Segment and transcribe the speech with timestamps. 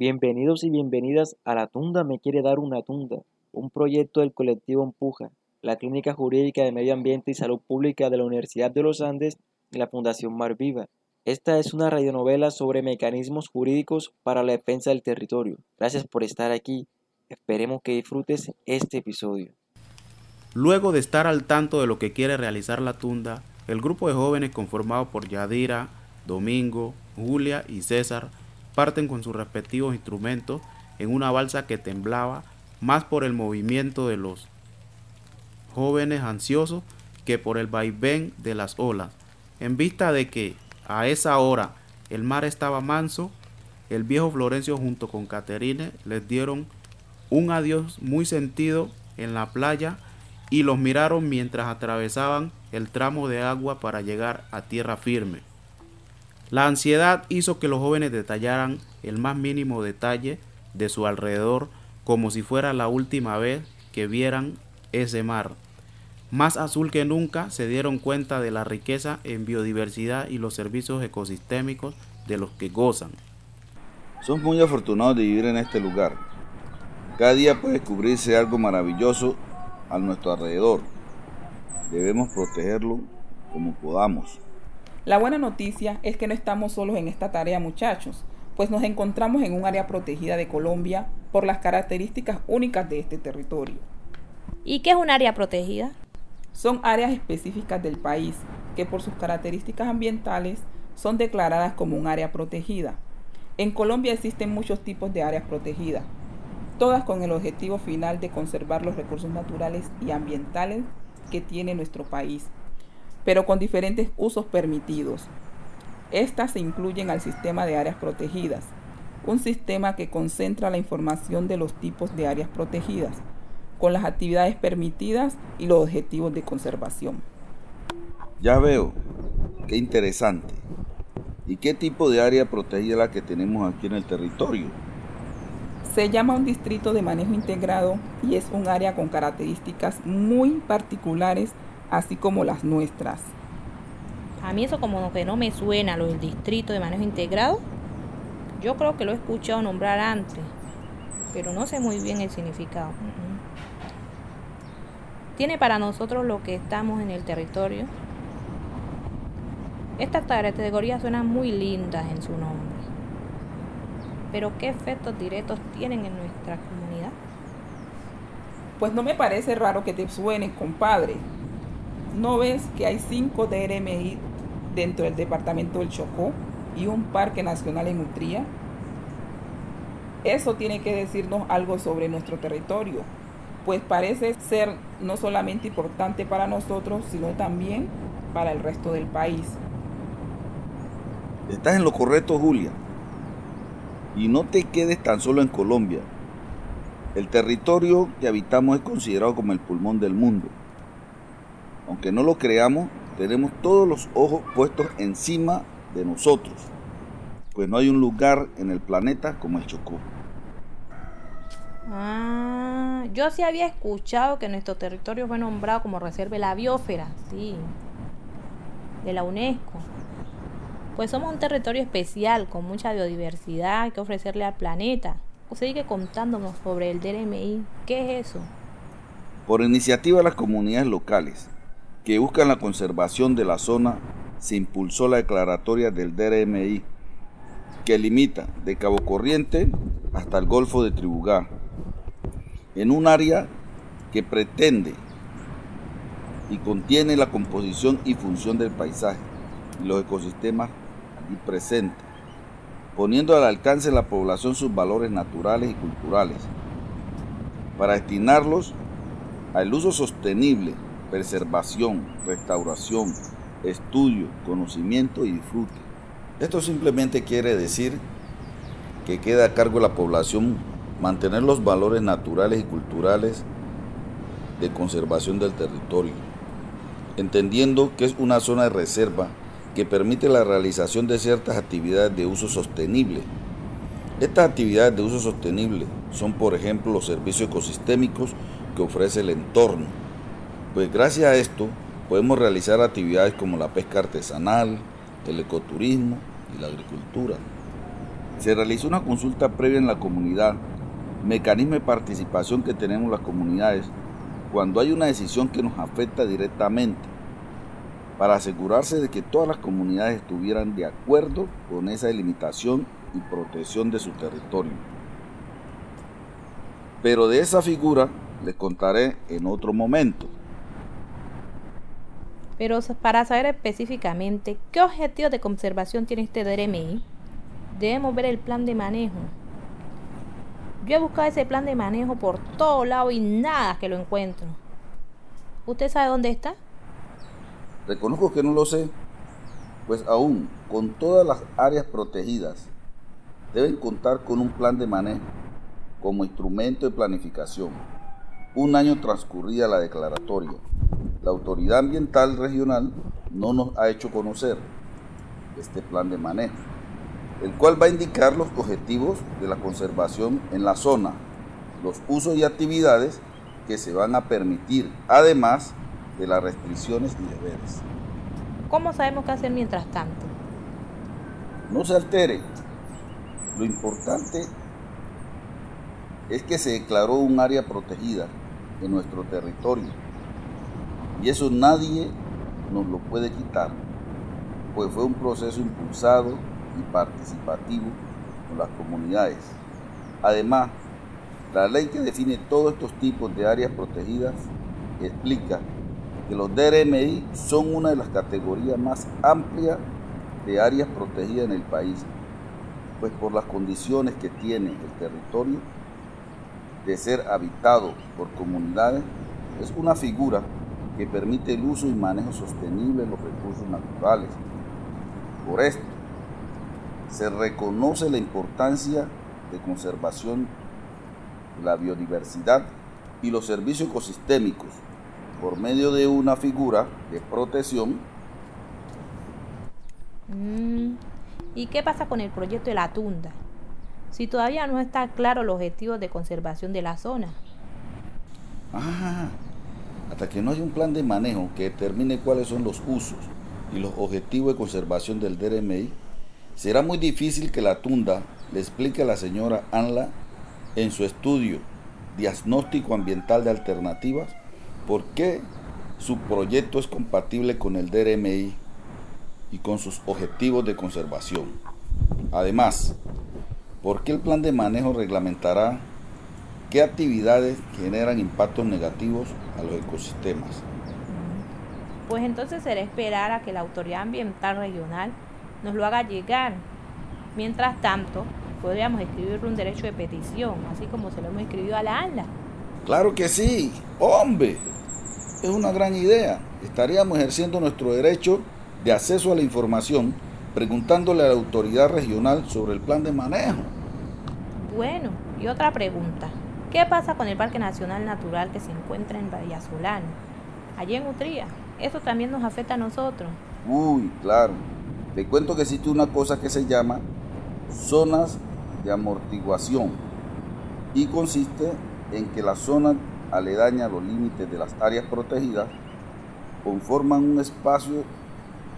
[0.00, 3.18] Bienvenidos y bienvenidas a La Tunda Me Quiere Dar una Tunda,
[3.52, 5.30] un proyecto del colectivo Empuja,
[5.60, 9.36] la Clínica Jurídica de Medio Ambiente y Salud Pública de la Universidad de los Andes
[9.70, 10.86] y la Fundación Mar Viva.
[11.26, 15.58] Esta es una radionovela sobre mecanismos jurídicos para la defensa del territorio.
[15.78, 16.86] Gracias por estar aquí.
[17.28, 19.52] Esperemos que disfrutes este episodio.
[20.54, 24.14] Luego de estar al tanto de lo que quiere realizar la tunda, el grupo de
[24.14, 25.90] jóvenes conformado por Yadira,
[26.26, 28.30] Domingo, Julia y César
[28.80, 30.62] parten con sus respectivos instrumentos
[30.98, 32.44] en una balsa que temblaba
[32.80, 34.48] más por el movimiento de los
[35.74, 36.82] jóvenes ansiosos
[37.26, 39.10] que por el vaivén de las olas.
[39.60, 40.56] En vista de que
[40.88, 41.74] a esa hora
[42.08, 43.30] el mar estaba manso,
[43.90, 46.66] el viejo Florencio junto con Caterine les dieron
[47.28, 48.88] un adiós muy sentido
[49.18, 49.98] en la playa
[50.48, 55.49] y los miraron mientras atravesaban el tramo de agua para llegar a tierra firme.
[56.50, 60.38] La ansiedad hizo que los jóvenes detallaran el más mínimo detalle
[60.74, 61.68] de su alrededor
[62.04, 64.54] como si fuera la última vez que vieran
[64.90, 65.52] ese mar.
[66.32, 71.02] Más azul que nunca se dieron cuenta de la riqueza en biodiversidad y los servicios
[71.04, 71.94] ecosistémicos
[72.26, 73.10] de los que gozan.
[74.22, 76.16] Somos muy afortunados de vivir en este lugar.
[77.16, 79.36] Cada día puede descubrirse algo maravilloso
[79.88, 80.80] a nuestro alrededor.
[81.90, 83.00] Debemos protegerlo
[83.52, 84.38] como podamos.
[85.06, 88.22] La buena noticia es que no estamos solos en esta tarea muchachos,
[88.54, 93.16] pues nos encontramos en un área protegida de Colombia por las características únicas de este
[93.16, 93.76] territorio.
[94.62, 95.92] ¿Y qué es un área protegida?
[96.52, 98.34] Son áreas específicas del país
[98.76, 100.60] que por sus características ambientales
[100.94, 102.96] son declaradas como un área protegida.
[103.56, 106.04] En Colombia existen muchos tipos de áreas protegidas,
[106.78, 110.84] todas con el objetivo final de conservar los recursos naturales y ambientales
[111.30, 112.48] que tiene nuestro país,
[113.24, 115.26] pero con diferentes usos permitidos.
[116.12, 118.64] Estas se incluyen al sistema de áreas protegidas,
[119.26, 123.16] un sistema que concentra la información de los tipos de áreas protegidas,
[123.78, 127.22] con las actividades permitidas y los objetivos de conservación.
[128.40, 128.92] Ya veo,
[129.66, 130.54] qué interesante.
[131.46, 134.66] ¿Y qué tipo de área protegida es la que tenemos aquí en el territorio?
[135.94, 141.52] Se llama un distrito de manejo integrado y es un área con características muy particulares,
[141.90, 143.20] así como las nuestras.
[144.42, 147.60] A mí eso como que no me suena lo del distrito de manejo integrado.
[148.62, 150.40] Yo creo que lo he escuchado nombrar antes,
[151.32, 152.90] pero no sé muy bien el significado.
[155.36, 157.86] Tiene para nosotros lo que estamos en el territorio.
[159.98, 162.70] Estas categorías suenan muy lindas en su nombre
[164.32, 167.10] pero ¿qué efectos directos tienen en nuestra comunidad?
[168.78, 171.16] Pues no me parece raro que te suene, compadre.
[172.16, 174.18] ¿No ves que hay cinco DRMI
[174.74, 176.32] dentro del departamento del Chocó
[176.76, 178.44] y un parque nacional en Utría?
[180.24, 183.02] Eso tiene que decirnos algo sobre nuestro territorio,
[183.64, 187.88] pues parece ser no solamente importante para nosotros, sino también
[188.34, 189.46] para el resto del país.
[191.48, 192.70] Estás en lo correcto, Julia.
[194.16, 196.00] Y no te quedes tan solo en Colombia.
[197.14, 200.48] El territorio que habitamos es considerado como el pulmón del mundo.
[201.90, 206.54] Aunque no lo creamos, tenemos todos los ojos puestos encima de nosotros,
[207.52, 209.98] pues no hay un lugar en el planeta como el Chocó.
[211.90, 217.08] Ah, yo sí había escuchado que nuestro territorio fue nombrado como reserva de la biosfera,
[217.28, 217.56] sí,
[219.04, 219.80] de la UNESCO
[220.94, 225.16] pues somos un territorio especial con mucha biodiversidad que ofrecerle al planeta.
[225.54, 227.64] Sigue contándonos sobre el DRMI.
[227.86, 228.38] ¿Qué es eso?
[229.46, 231.48] Por iniciativa de las comunidades locales
[232.04, 233.98] que buscan la conservación de la zona,
[234.38, 236.82] se impulsó la declaratoria del DRMI,
[237.84, 239.70] que limita de Cabo Corriente
[240.12, 241.48] hasta el Golfo de Tribugá,
[242.74, 243.48] en un área
[244.12, 244.94] que pretende
[246.50, 249.20] y contiene la composición y función del paisaje
[249.82, 250.70] y los ecosistemas
[251.30, 251.94] y presente,
[252.96, 256.38] poniendo al alcance de la población sus valores naturales y culturales,
[257.78, 258.74] para destinarlos
[259.54, 260.74] al uso sostenible,
[261.10, 263.12] preservación, restauración,
[263.64, 265.74] estudio, conocimiento y disfrute.
[266.38, 267.98] Esto simplemente quiere decir
[269.06, 270.56] que queda a cargo de la población
[271.00, 273.44] mantener los valores naturales y culturales
[274.60, 276.12] de conservación del territorio,
[277.16, 279.28] entendiendo que es una zona de reserva
[279.74, 283.22] que permite la realización de ciertas actividades de uso sostenible.
[284.20, 288.32] Estas actividades de uso sostenible son, por ejemplo, los servicios ecosistémicos
[288.76, 289.86] que ofrece el entorno.
[290.72, 291.66] Pues gracias a esto
[292.08, 294.78] podemos realizar actividades como la pesca artesanal,
[295.26, 296.16] el ecoturismo
[296.56, 297.34] y la agricultura.
[298.38, 300.54] Se realizó una consulta previa en la comunidad,
[301.26, 303.84] mecanismo de participación que tenemos las comunidades
[304.52, 307.00] cuando hay una decisión que nos afecta directamente,
[308.16, 313.90] para asegurarse de que todas las comunidades estuvieran de acuerdo con esa delimitación y protección
[313.90, 314.72] de su territorio.
[317.02, 318.08] Pero de esa figura
[318.44, 320.28] les contaré en otro momento.
[322.60, 327.02] Pero para saber específicamente qué objetivos de conservación tiene este DRMI,
[327.78, 329.16] debemos ver el plan de manejo.
[330.84, 334.46] Yo he buscado ese plan de manejo por todo lado y nada que lo encuentro.
[335.64, 336.54] ¿Usted sabe dónde está?
[337.88, 338.90] Reconozco que no lo sé,
[339.86, 342.68] pues aún con todas las áreas protegidas
[343.54, 345.24] deben contar con un plan de manejo
[346.02, 347.70] como instrumento de planificación.
[348.54, 350.58] Un año transcurrida la declaratoria,
[351.22, 352.92] la Autoridad Ambiental Regional
[353.30, 354.56] no nos ha hecho conocer
[355.58, 356.54] este plan de manejo,
[357.42, 361.12] el cual va a indicar los objetivos de la conservación en la zona,
[361.84, 363.20] los usos y actividades
[363.66, 365.74] que se van a permitir, además
[366.18, 367.82] de las restricciones y deberes.
[368.70, 370.26] ¿Cómo sabemos qué hacer mientras tanto?
[371.70, 372.40] No se altere.
[373.58, 374.42] Lo importante
[376.30, 378.26] es que se declaró un área protegida
[378.80, 380.09] en nuestro territorio.
[381.22, 382.08] Y eso nadie
[382.72, 383.70] nos lo puede quitar,
[384.74, 386.30] pues fue un proceso impulsado
[386.78, 387.86] y participativo
[388.48, 389.38] con las comunidades.
[390.22, 390.70] Además,
[391.52, 394.34] la ley que define todos estos tipos de áreas protegidas
[395.02, 395.60] explica
[396.28, 399.78] que los DRMI son una de las categorías más amplias
[400.46, 402.04] de áreas protegidas en el país,
[403.00, 405.58] pues por las condiciones que tiene el territorio
[406.86, 409.02] de ser habitado por comunidades,
[409.60, 410.42] es una figura
[411.00, 414.28] que permite el uso y manejo sostenible de los recursos naturales.
[415.48, 415.82] Por esto,
[417.08, 419.06] se reconoce la importancia
[419.50, 420.46] de conservación
[421.58, 422.64] de la biodiversidad
[423.22, 424.68] y los servicios ecosistémicos
[425.40, 427.98] por medio de una figura de protección.
[430.28, 430.96] Mm,
[431.54, 433.30] ¿Y qué pasa con el proyecto de la tunda?
[434.10, 437.28] Si todavía no está claro los objetivos de conservación de la zona.
[438.74, 439.30] Ah,
[440.10, 443.18] hasta que no haya un plan de manejo que determine cuáles son los usos
[443.74, 445.90] y los objetivos de conservación del DRMI,
[446.56, 448.22] será muy difícil que la tunda
[448.52, 450.08] le explique a la señora Anla
[450.76, 451.58] en su estudio
[452.16, 454.28] Diagnóstico Ambiental de Alternativas
[454.86, 455.40] por qué
[455.98, 458.54] su proyecto es compatible con el DRMI
[459.52, 461.46] y con sus objetivos de conservación.
[462.32, 462.94] Además,
[463.82, 465.78] ¿por qué el plan de manejo reglamentará
[466.70, 469.28] qué actividades generan impactos negativos
[469.60, 470.62] a los ecosistemas?
[472.08, 475.12] Pues entonces será esperar a que la autoridad ambiental regional
[475.62, 476.54] nos lo haga llegar.
[477.36, 478.24] Mientras tanto,
[478.62, 482.24] podríamos escribirle un derecho de petición, así como se lo hemos escribido a la ANLA.
[482.84, 484.58] Claro que sí, hombre.
[485.42, 486.40] Es una gran idea.
[486.62, 488.40] Estaríamos ejerciendo nuestro derecho
[488.84, 490.14] de acceso a la información
[490.54, 493.62] preguntándole a la autoridad regional sobre el plan de manejo.
[494.76, 495.10] Bueno,
[495.40, 496.28] y otra pregunta.
[496.70, 499.28] ¿Qué pasa con el Parque Nacional Natural que se encuentra en
[499.60, 500.06] Solano,
[500.78, 501.46] allí en Utría?
[501.80, 503.28] Eso también nos afecta a nosotros.
[503.66, 504.52] Uy, claro.
[505.16, 507.00] Te cuento que existe una cosa que se llama
[507.72, 508.38] zonas
[508.84, 509.90] de amortiguación
[510.94, 511.72] y consiste
[512.12, 512.94] en que las zonas
[513.32, 515.66] aledañas a los límites de las áreas protegidas
[516.62, 518.04] conforman un espacio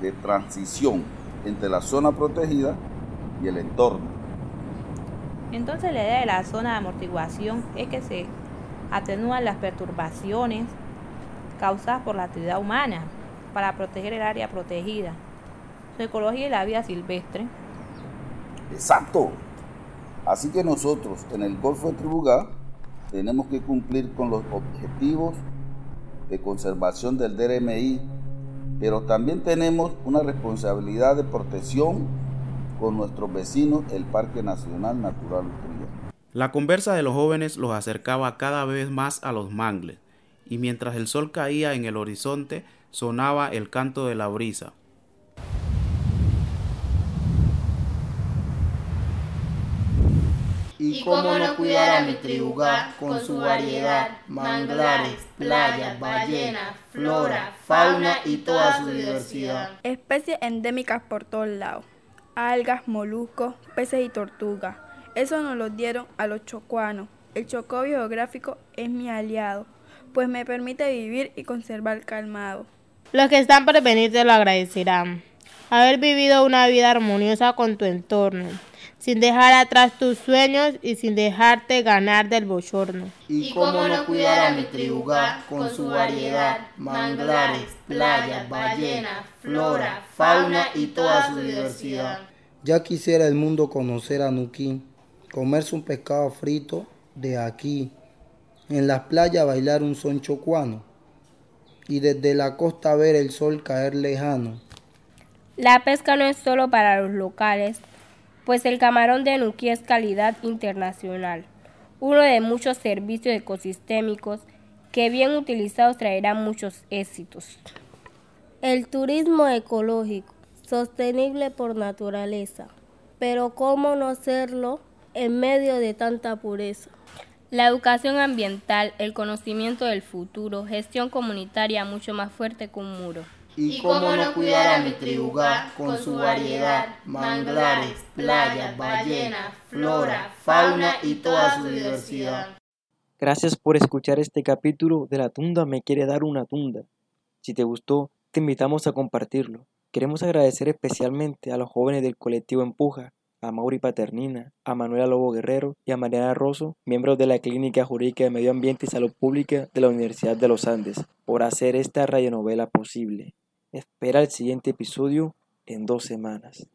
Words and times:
de 0.00 0.12
transición 0.12 1.02
entre 1.44 1.68
la 1.68 1.82
zona 1.82 2.10
protegida 2.12 2.74
y 3.42 3.48
el 3.48 3.58
entorno. 3.58 4.21
Entonces 5.52 5.92
la 5.92 6.02
idea 6.02 6.20
de 6.20 6.26
la 6.26 6.44
zona 6.44 6.72
de 6.72 6.76
amortiguación 6.78 7.62
es 7.76 7.88
que 7.88 8.00
se 8.00 8.26
atenúan 8.90 9.44
las 9.44 9.56
perturbaciones 9.56 10.66
causadas 11.60 12.02
por 12.02 12.16
la 12.16 12.24
actividad 12.24 12.58
humana 12.58 13.04
para 13.52 13.76
proteger 13.76 14.14
el 14.14 14.22
área 14.22 14.50
protegida, 14.50 15.12
su 15.96 16.04
ecología 16.04 16.46
y 16.46 16.50
la 16.50 16.64
vida 16.64 16.82
silvestre. 16.82 17.46
Exacto. 18.72 19.30
Así 20.24 20.48
que 20.50 20.64
nosotros 20.64 21.26
en 21.32 21.42
el 21.42 21.58
Golfo 21.60 21.88
de 21.88 21.94
Tribugá 21.98 22.46
tenemos 23.10 23.46
que 23.48 23.60
cumplir 23.60 24.12
con 24.14 24.30
los 24.30 24.42
objetivos 24.50 25.34
de 26.30 26.40
conservación 26.40 27.18
del 27.18 27.36
DRMI, 27.36 28.00
pero 28.80 29.02
también 29.02 29.42
tenemos 29.42 29.92
una 30.06 30.20
responsabilidad 30.20 31.16
de 31.16 31.24
protección 31.24 32.21
con 32.82 32.96
nuestros 32.96 33.32
vecinos, 33.32 33.84
el 33.92 34.04
Parque 34.04 34.42
Nacional 34.42 35.00
Natural 35.00 35.46
Utría. 35.46 36.12
La 36.32 36.50
conversa 36.50 36.94
de 36.94 37.04
los 37.04 37.14
jóvenes 37.14 37.56
los 37.56 37.70
acercaba 37.70 38.36
cada 38.36 38.64
vez 38.64 38.90
más 38.90 39.22
a 39.22 39.30
los 39.30 39.52
mangles, 39.52 39.98
y 40.46 40.58
mientras 40.58 40.96
el 40.96 41.06
sol 41.06 41.30
caía 41.30 41.74
en 41.74 41.84
el 41.84 41.96
horizonte 41.96 42.64
sonaba 42.90 43.50
el 43.50 43.70
canto 43.70 44.08
de 44.08 44.16
la 44.16 44.26
brisa, 44.26 44.72
y 50.80 51.04
cómo 51.04 51.38
no 51.38 51.54
cuidar 51.54 52.02
a 52.02 52.04
mi 52.04 52.14
tribugá 52.14 52.96
con 52.98 53.20
su 53.20 53.36
variedad, 53.36 54.08
manglares, 54.26 55.24
playas, 55.38 56.00
ballenas, 56.00 56.74
flora, 56.90 57.52
fauna 57.64 58.16
y 58.24 58.38
toda 58.38 58.78
su 58.78 58.88
diversidad. 58.88 59.70
Especies 59.84 60.38
endémicas 60.40 61.00
por 61.08 61.22
todos 61.22 61.46
lados, 61.46 61.84
algas, 62.34 62.86
moluscos, 62.88 63.54
peces 63.74 64.04
y 64.04 64.08
tortugas. 64.08 64.76
Eso 65.14 65.42
nos 65.42 65.56
lo 65.56 65.70
dieron 65.70 66.06
a 66.16 66.26
los 66.26 66.44
chocuanos. 66.44 67.08
El 67.34 67.46
chocó 67.46 67.82
biográfico 67.82 68.58
es 68.76 68.90
mi 68.90 69.08
aliado, 69.08 69.66
pues 70.12 70.28
me 70.28 70.44
permite 70.44 70.90
vivir 70.90 71.32
y 71.36 71.44
conservar 71.44 72.04
calmado. 72.04 72.66
Los 73.12 73.28
que 73.28 73.38
están 73.38 73.64
por 73.64 73.80
venir 73.82 74.12
te 74.12 74.24
lo 74.24 74.32
agradecerán. 74.32 75.22
Haber 75.70 75.98
vivido 75.98 76.44
una 76.44 76.66
vida 76.66 76.90
armoniosa 76.90 77.54
con 77.54 77.76
tu 77.76 77.84
entorno 77.84 78.48
sin 79.02 79.18
dejar 79.18 79.52
atrás 79.52 79.98
tus 79.98 80.16
sueños 80.16 80.74
y 80.80 80.94
sin 80.94 81.16
dejarte 81.16 81.82
ganar 81.82 82.28
del 82.28 82.44
bochorno. 82.44 83.10
Y 83.26 83.52
cómo 83.52 83.88
no 83.88 84.06
cuidar 84.06 84.52
a 84.52 84.56
mi 84.56 84.62
tribuga 84.62 85.44
con 85.48 85.68
su 85.68 85.88
variedad, 85.88 86.68
manglares, 86.76 87.66
playas, 87.88 88.48
ballenas, 88.48 89.24
flora, 89.40 90.04
fauna 90.14 90.66
y 90.76 90.86
toda 90.86 91.30
su 91.30 91.40
diversidad. 91.40 92.20
Ya 92.62 92.80
quisiera 92.84 93.26
el 93.26 93.34
mundo 93.34 93.68
conocer 93.68 94.22
a 94.22 94.30
Nuquín, 94.30 94.84
comerse 95.32 95.74
un 95.74 95.82
pescado 95.82 96.30
frito 96.30 96.86
de 97.16 97.38
aquí, 97.38 97.90
en 98.68 98.86
las 98.86 99.00
playas 99.00 99.44
bailar 99.44 99.82
un 99.82 99.96
son 99.96 100.20
chocuano 100.20 100.84
y 101.88 101.98
desde 101.98 102.36
la 102.36 102.56
costa 102.56 102.94
ver 102.94 103.16
el 103.16 103.32
sol 103.32 103.64
caer 103.64 103.96
lejano. 103.96 104.60
La 105.56 105.82
pesca 105.82 106.14
no 106.14 106.24
es 106.24 106.36
solo 106.36 106.70
para 106.70 107.02
los 107.02 107.10
locales, 107.10 107.80
pues 108.44 108.64
el 108.64 108.78
camarón 108.78 109.24
de 109.24 109.38
Nuquí 109.38 109.68
es 109.68 109.80
calidad 109.80 110.36
internacional, 110.42 111.44
uno 112.00 112.20
de 112.20 112.40
muchos 112.40 112.76
servicios 112.76 113.34
ecosistémicos 113.34 114.40
que 114.90 115.08
bien 115.08 115.32
utilizados 115.32 115.96
traerán 115.96 116.44
muchos 116.44 116.84
éxitos. 116.90 117.58
El 118.60 118.88
turismo 118.88 119.48
ecológico, 119.48 120.34
sostenible 120.68 121.50
por 121.50 121.76
naturaleza, 121.76 122.68
pero 123.18 123.54
¿cómo 123.54 123.96
no 123.96 124.14
serlo 124.14 124.80
en 125.14 125.38
medio 125.38 125.76
de 125.76 125.94
tanta 125.94 126.36
pureza? 126.36 126.90
La 127.50 127.66
educación 127.66 128.16
ambiental, 128.16 128.94
el 128.98 129.12
conocimiento 129.12 129.84
del 129.84 130.02
futuro, 130.02 130.64
gestión 130.64 131.10
comunitaria 131.10 131.84
mucho 131.84 132.14
más 132.14 132.32
fuerte 132.32 132.68
que 132.68 132.80
un 132.80 133.02
muro. 133.02 133.24
Y 133.56 133.82
cómo 133.82 134.16
no 134.16 134.32
cuidar 134.34 134.80
a 134.80 134.84
mi 134.84 134.92
tribuga 134.92 135.72
con 135.76 135.98
su 135.98 136.14
variedad, 136.14 136.96
manglares, 137.04 138.02
playas, 138.16 138.76
ballenas, 138.76 139.52
flora, 139.68 140.30
fauna 140.42 140.94
y 141.02 141.16
toda 141.16 141.56
su 141.56 141.68
diversidad. 141.68 142.56
Gracias 143.18 143.56
por 143.56 143.76
escuchar 143.76 144.18
este 144.18 144.42
capítulo 144.42 145.06
de 145.10 145.18
La 145.18 145.28
Tunda 145.28 145.66
me 145.66 145.82
quiere 145.82 146.06
dar 146.06 146.24
una 146.24 146.44
tunda. 146.44 146.84
Si 147.40 147.54
te 147.54 147.62
gustó, 147.62 148.10
te 148.30 148.40
invitamos 148.40 148.86
a 148.86 148.92
compartirlo. 148.92 149.66
Queremos 149.90 150.22
agradecer 150.22 150.68
especialmente 150.68 151.52
a 151.52 151.56
los 151.56 151.70
jóvenes 151.70 152.02
del 152.02 152.16
colectivo 152.16 152.62
Empuja 152.62 153.12
a 153.42 153.50
Mauri 153.50 153.80
Paternina, 153.80 154.52
a 154.64 154.74
Manuela 154.74 155.06
Lobo 155.06 155.32
Guerrero 155.32 155.76
y 155.84 155.90
a 155.90 155.96
Mariana 155.96 156.32
Rosso, 156.32 156.76
miembros 156.86 157.18
de 157.18 157.26
la 157.26 157.40
Clínica 157.40 157.84
Jurídica 157.84 158.24
de 158.24 158.30
Medio 158.30 158.52
Ambiente 158.52 158.86
y 158.86 158.88
Salud 158.88 159.12
Pública 159.18 159.68
de 159.74 159.80
la 159.80 159.88
Universidad 159.88 160.36
de 160.36 160.48
los 160.48 160.66
Andes, 160.66 161.04
por 161.24 161.42
hacer 161.42 161.74
esta 161.74 162.06
radionovela 162.06 162.68
posible. 162.68 163.34
Espera 163.72 164.20
el 164.20 164.30
siguiente 164.30 164.70
episodio 164.70 165.34
en 165.64 165.86
dos 165.86 166.04
semanas. 166.04 166.66